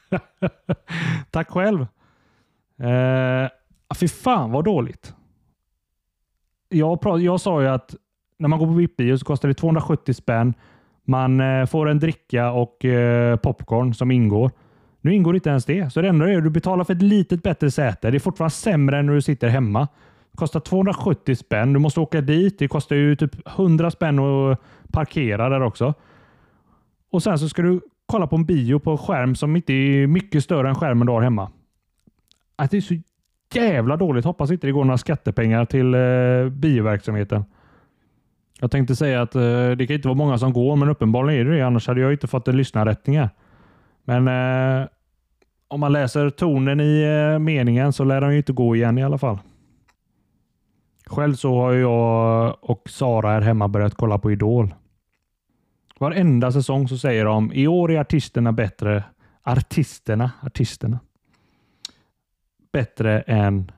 Tack 1.32 1.50
själv. 1.50 1.82
Eh, 2.80 3.50
fy 4.00 4.08
fan 4.08 4.52
vad 4.52 4.66
dåligt. 4.66 5.14
Jag, 6.70 7.00
jag 7.22 7.42
sa 7.42 7.62
ju 7.62 7.68
att 7.68 7.96
när 8.38 8.48
man 8.48 8.60
går 8.60 8.66
på 8.66 8.74
VIP-bio 8.74 9.18
så 9.18 9.26
kostar 9.26 9.48
det 9.48 9.54
270 9.54 10.14
spänn. 10.14 10.54
Man 11.04 11.42
eh, 11.42 11.66
får 11.66 11.90
en 11.90 12.00
dricka 12.00 12.52
och 12.52 12.86
eh, 12.86 13.36
popcorn 13.36 13.94
som 13.94 14.12
ingår. 14.12 14.52
Nu 15.08 15.14
ingår 15.14 15.36
inte 15.36 15.50
ens 15.50 15.66
det, 15.66 15.94
så 15.94 16.02
det 16.02 16.08
enda 16.08 16.26
du 16.26 16.32
gör 16.32 16.38
är 16.38 16.42
att 16.42 16.44
du 16.44 16.50
betalar 16.50 16.84
för 16.84 16.94
ett 16.94 17.02
litet 17.02 17.44
bättre 17.44 17.72
säte. 17.72 18.12
Det 18.12 18.18
är 18.18 18.20
fortfarande 18.20 18.54
sämre 18.54 19.00
än 19.00 19.06
när 19.06 19.14
du 19.14 19.22
sitter 19.22 19.48
hemma. 19.48 19.88
Det 20.32 20.38
kostar 20.38 20.60
270 20.60 21.36
spänn. 21.36 21.74
Du 21.74 21.80
måste 21.80 22.00
åka 22.00 22.22
dit. 22.22 22.60
Det 22.60 22.68
kostar 22.68 22.96
ju 22.96 23.16
typ 23.16 23.48
100 23.48 23.92
spänn 23.92 24.20
att 24.20 24.60
parkera 24.92 25.50
där 25.50 25.62
också. 25.62 25.94
Och 27.12 27.24
sen 27.24 27.40
så 27.40 27.50
ska 27.50 27.62
du 27.62 27.82
kolla 28.06 28.28
på 28.28 28.36
en 28.36 28.46
bio 28.46 28.80
på 28.80 28.92
en 28.92 28.98
skärm 28.98 29.36
som 29.36 29.56
inte 29.56 29.74
är 29.74 30.08
mycket 30.08 30.44
större 30.44 30.70
än 30.70 30.76
skärmen 30.76 31.08
du 31.08 31.14
har 31.14 31.22
hemma. 31.22 31.52
Att 32.56 32.72
det 32.72 32.78
är 32.78 32.82
så 32.82 32.96
jävla 33.54 33.98
dåligt. 33.98 34.26
Hoppas 34.26 34.52
inte 34.52 34.68
det 34.68 34.72
går 34.72 34.86
några 34.86 34.98
skattepengar 34.98 35.66
till 35.66 35.94
eh, 35.94 36.50
bioverksamheten. 36.50 37.46
Jag 38.60 38.72
tänkte 38.72 38.96
säga 38.96 39.22
att 39.22 39.36
eh, 39.36 39.72
det 39.72 39.88
kan 39.88 39.96
inte 39.96 40.08
vara 40.08 40.18
många 40.18 40.38
som 40.38 40.54
går, 40.54 40.76
men 40.76 40.90
uppenbarligen 40.90 41.48
är 41.48 41.52
det 41.52 41.58
det. 41.58 41.66
Annars 41.66 41.88
hade 41.88 42.02
jag 42.02 42.12
inte 42.12 42.28
fått 42.28 42.48
en 42.48 42.58
lyssnarrättning 42.58 43.20
här. 43.20 43.30
Men 44.08 44.28
eh, 44.28 44.88
om 45.68 45.80
man 45.80 45.94
läser 45.94 46.30
tonen 46.30 46.80
i 46.80 47.02
eh, 47.04 47.40
meningen 47.40 47.94
så 47.94 48.04
lär 48.04 48.22
den 48.22 48.32
ju 48.32 48.38
inte 48.38 48.54
gå 48.54 48.76
igen 48.76 48.98
i 48.98 49.04
alla 49.04 49.18
fall. 49.18 49.40
Själv 51.06 51.36
så 51.36 51.56
har 51.56 51.74
jag 51.74 52.58
och 52.62 52.90
Sara 52.90 53.30
här 53.30 53.42
hemma 53.42 53.68
börjat 53.68 53.94
kolla 53.96 54.18
på 54.18 54.32
Idol. 54.32 54.76
Varenda 56.00 56.52
säsong 56.52 56.88
så 56.88 56.98
säger 56.98 57.26
de 57.26 57.52
i 57.54 57.68
år 57.68 57.92
är 57.92 58.00
artisterna 58.00 58.52
bättre. 58.52 59.04
Artisterna, 59.44 60.32
artisterna. 60.42 61.00
Bättre 62.72 63.22
än 63.22 63.72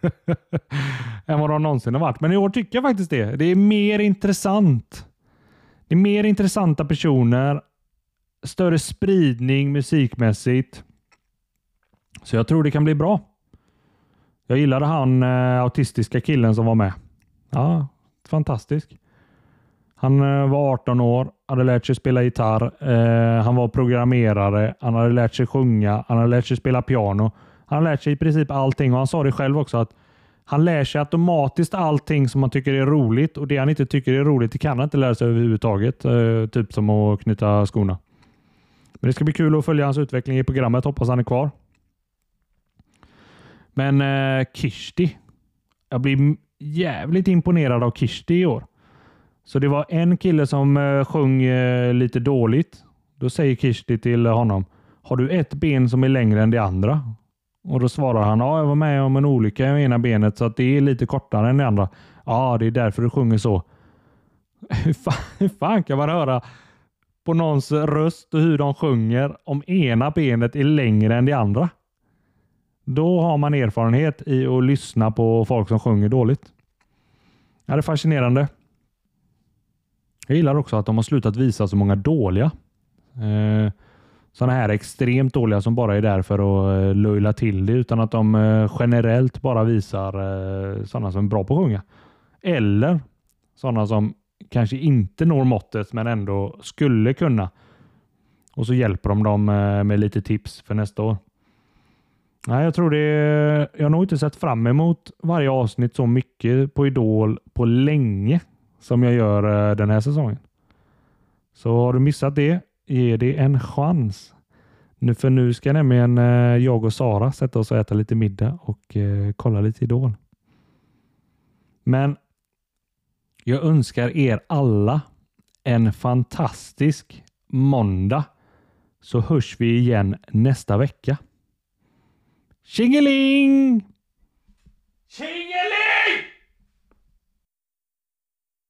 än 1.26 1.40
vad 1.40 1.50
de 1.50 1.62
någonsin 1.62 1.94
har 1.94 2.00
varit. 2.00 2.20
Men 2.20 2.32
i 2.32 2.36
år 2.36 2.50
tycker 2.50 2.76
jag 2.76 2.82
faktiskt 2.82 3.10
det. 3.10 3.36
Det 3.36 3.44
är 3.44 3.56
mer 3.56 3.98
intressant. 3.98 5.06
Det 5.88 5.94
är 5.94 5.96
mer 5.96 6.24
intressanta 6.24 6.84
personer 6.84 7.60
större 8.42 8.78
spridning 8.78 9.72
musikmässigt. 9.72 10.84
Så 12.22 12.36
jag 12.36 12.48
tror 12.48 12.62
det 12.62 12.70
kan 12.70 12.84
bli 12.84 12.94
bra. 12.94 13.20
Jag 14.46 14.58
gillade 14.58 14.86
han 14.86 15.22
eh, 15.22 15.60
autistiska 15.60 16.20
killen 16.20 16.54
som 16.54 16.66
var 16.66 16.74
med. 16.74 16.92
Ja, 17.50 17.86
fantastisk. 18.28 18.96
Han 19.94 20.20
eh, 20.20 20.48
var 20.48 20.72
18 20.72 21.00
år, 21.00 21.30
hade 21.48 21.64
lärt 21.64 21.86
sig 21.86 21.94
spela 21.94 22.22
gitarr. 22.22 22.62
Eh, 22.90 23.42
han 23.44 23.56
var 23.56 23.68
programmerare, 23.68 24.74
han 24.80 24.94
hade 24.94 25.12
lärt 25.12 25.34
sig 25.34 25.46
sjunga, 25.46 26.04
han 26.08 26.16
hade 26.16 26.28
lärt 26.28 26.46
sig 26.46 26.56
spela 26.56 26.82
piano. 26.82 27.30
Han 27.66 27.76
hade 27.78 27.90
lärt 27.90 28.02
sig 28.02 28.12
i 28.12 28.16
princip 28.16 28.50
allting 28.50 28.92
och 28.92 28.98
han 28.98 29.06
sa 29.06 29.22
det 29.22 29.32
själv 29.32 29.58
också 29.58 29.76
att 29.78 29.94
han 30.44 30.64
lär 30.64 30.84
sig 30.84 30.98
automatiskt 30.98 31.74
allting 31.74 32.28
som 32.28 32.42
han 32.42 32.50
tycker 32.50 32.74
är 32.74 32.86
roligt 32.86 33.36
och 33.36 33.48
det 33.48 33.56
han 33.56 33.68
inte 33.68 33.86
tycker 33.86 34.12
är 34.12 34.24
roligt 34.24 34.52
det 34.52 34.58
kan 34.58 34.78
han 34.78 34.84
inte 34.84 34.96
lära 34.96 35.14
sig 35.14 35.28
överhuvudtaget. 35.28 36.04
Eh, 36.04 36.46
typ 36.52 36.72
som 36.72 36.90
att 36.90 37.20
knyta 37.20 37.66
skorna. 37.66 37.98
Men 39.00 39.08
det 39.08 39.12
ska 39.12 39.24
bli 39.24 39.34
kul 39.34 39.58
att 39.58 39.64
följa 39.64 39.84
hans 39.84 39.98
utveckling 39.98 40.38
i 40.38 40.44
programmet. 40.44 40.84
Hoppas 40.84 41.08
han 41.08 41.18
är 41.18 41.24
kvar. 41.24 41.50
Men 43.74 44.00
eh, 44.00 44.46
Kishti. 44.54 45.16
Jag 45.88 46.00
blir 46.00 46.36
jävligt 46.58 47.28
imponerad 47.28 47.82
av 47.82 47.90
Kishti 47.90 48.34
i 48.34 48.46
år. 48.46 48.66
Så 49.44 49.58
det 49.58 49.68
var 49.68 49.86
en 49.88 50.16
kille 50.16 50.46
som 50.46 50.76
eh, 50.76 51.04
sjöng 51.04 51.42
eh, 51.42 51.94
lite 51.94 52.20
dåligt. 52.20 52.84
Då 53.16 53.30
säger 53.30 53.56
Kishti 53.56 53.98
till 53.98 54.26
honom. 54.26 54.64
Har 55.02 55.16
du 55.16 55.30
ett 55.30 55.54
ben 55.54 55.88
som 55.88 56.04
är 56.04 56.08
längre 56.08 56.42
än 56.42 56.50
det 56.50 56.58
andra? 56.58 57.14
Och 57.64 57.80
Då 57.80 57.88
svarar 57.88 58.22
han. 58.22 58.38
Ja, 58.40 58.58
jag 58.58 58.66
var 58.66 58.74
med 58.74 59.02
om 59.02 59.16
en 59.16 59.24
olycka 59.24 59.78
i 59.78 59.84
ena 59.84 59.98
benet 59.98 60.38
så 60.38 60.44
att 60.44 60.56
det 60.56 60.76
är 60.76 60.80
lite 60.80 61.06
kortare 61.06 61.50
än 61.50 61.56
det 61.56 61.66
andra. 61.66 61.88
Ja, 62.26 62.56
det 62.58 62.66
är 62.66 62.70
därför 62.70 63.02
du 63.02 63.10
sjunger 63.10 63.38
så. 63.38 63.62
Hur 64.84 64.92
fan, 64.92 65.24
hur 65.38 65.48
fan 65.48 65.82
kan 65.82 65.98
man 65.98 66.08
höra 66.08 66.42
på 67.24 67.34
någons 67.34 67.72
röst 67.72 68.34
och 68.34 68.40
hur 68.40 68.58
de 68.58 68.74
sjunger 68.74 69.36
om 69.44 69.62
ena 69.66 70.10
benet 70.10 70.56
är 70.56 70.64
längre 70.64 71.16
än 71.16 71.24
det 71.24 71.32
andra? 71.32 71.68
Då 72.84 73.20
har 73.20 73.38
man 73.38 73.54
erfarenhet 73.54 74.22
i 74.26 74.46
att 74.46 74.64
lyssna 74.64 75.10
på 75.10 75.44
folk 75.44 75.68
som 75.68 75.80
sjunger 75.80 76.08
dåligt. 76.08 76.52
Ja, 77.66 77.74
det 77.74 77.80
är 77.80 77.82
fascinerande. 77.82 78.48
Jag 80.26 80.36
gillar 80.36 80.54
också 80.54 80.76
att 80.76 80.86
de 80.86 80.98
har 80.98 81.02
slutat 81.02 81.36
visa 81.36 81.68
så 81.68 81.76
många 81.76 81.96
dåliga. 81.96 82.50
Eh, 83.14 83.72
sådana 84.32 84.52
här 84.52 84.68
extremt 84.68 85.34
dåliga 85.34 85.60
som 85.60 85.74
bara 85.74 85.96
är 85.96 86.02
där 86.02 86.22
för 86.22 86.38
att 86.38 86.82
eh, 86.82 86.94
löjla 86.94 87.32
till 87.32 87.66
det 87.66 87.72
utan 87.72 88.00
att 88.00 88.10
de 88.10 88.34
eh, 88.34 88.72
generellt 88.78 89.42
bara 89.42 89.64
visar 89.64 90.14
eh, 90.14 90.84
sådana 90.84 91.12
som 91.12 91.24
är 91.24 91.28
bra 91.28 91.44
på 91.44 91.54
att 91.54 91.60
sjunga. 91.60 91.82
Eller 92.42 93.00
sådana 93.54 93.86
som 93.86 94.14
kanske 94.50 94.76
inte 94.76 95.24
når 95.24 95.44
måttet 95.44 95.92
men 95.92 96.06
ändå 96.06 96.56
skulle 96.62 97.14
kunna. 97.14 97.50
Och 98.56 98.66
så 98.66 98.74
hjälper 98.74 99.08
de 99.08 99.22
dem 99.22 99.48
eh, 99.48 99.84
med 99.84 100.00
lite 100.00 100.22
tips 100.22 100.60
för 100.60 100.74
nästa 100.74 101.02
år. 101.02 101.16
Nej, 102.46 102.64
jag 102.64 102.74
tror 102.74 102.90
det. 102.90 103.68
Jag 103.76 103.84
har 103.84 103.90
nog 103.90 104.04
inte 104.04 104.18
sett 104.18 104.36
fram 104.36 104.66
emot 104.66 105.10
varje 105.22 105.50
avsnitt 105.50 105.94
så 105.94 106.06
mycket 106.06 106.74
på 106.74 106.86
Idol 106.86 107.38
på 107.52 107.64
länge 107.64 108.40
som 108.80 109.02
jag 109.02 109.12
gör 109.12 109.70
eh, 109.70 109.76
den 109.76 109.90
här 109.90 110.00
säsongen. 110.00 110.38
Så 111.52 111.76
har 111.76 111.92
du 111.92 111.98
missat 111.98 112.34
det, 112.34 112.60
ge 112.86 113.16
det 113.16 113.36
en 113.36 113.60
chans. 113.60 114.34
Nu, 114.98 115.14
för 115.14 115.30
nu 115.30 115.54
ska 115.54 115.72
nämligen 115.72 116.18
eh, 116.18 116.56
jag 116.56 116.84
och 116.84 116.92
Sara 116.92 117.32
sätta 117.32 117.58
oss 117.58 117.70
och 117.70 117.78
äta 117.78 117.94
lite 117.94 118.14
middag 118.14 118.58
och 118.62 118.96
kolla 119.36 119.60
lite 119.60 119.84
Idol. 119.84 120.12
Men 121.84 122.16
jag 123.44 123.64
önskar 123.64 124.16
er 124.16 124.40
alla 124.46 125.00
en 125.64 125.92
fantastisk 125.92 127.24
måndag 127.48 128.24
så 129.00 129.20
hörs 129.20 129.60
vi 129.60 129.78
igen 129.78 130.16
nästa 130.28 130.76
vecka. 130.76 131.18
Tjingeling! 132.64 133.84
Tjingeling! 135.08 135.49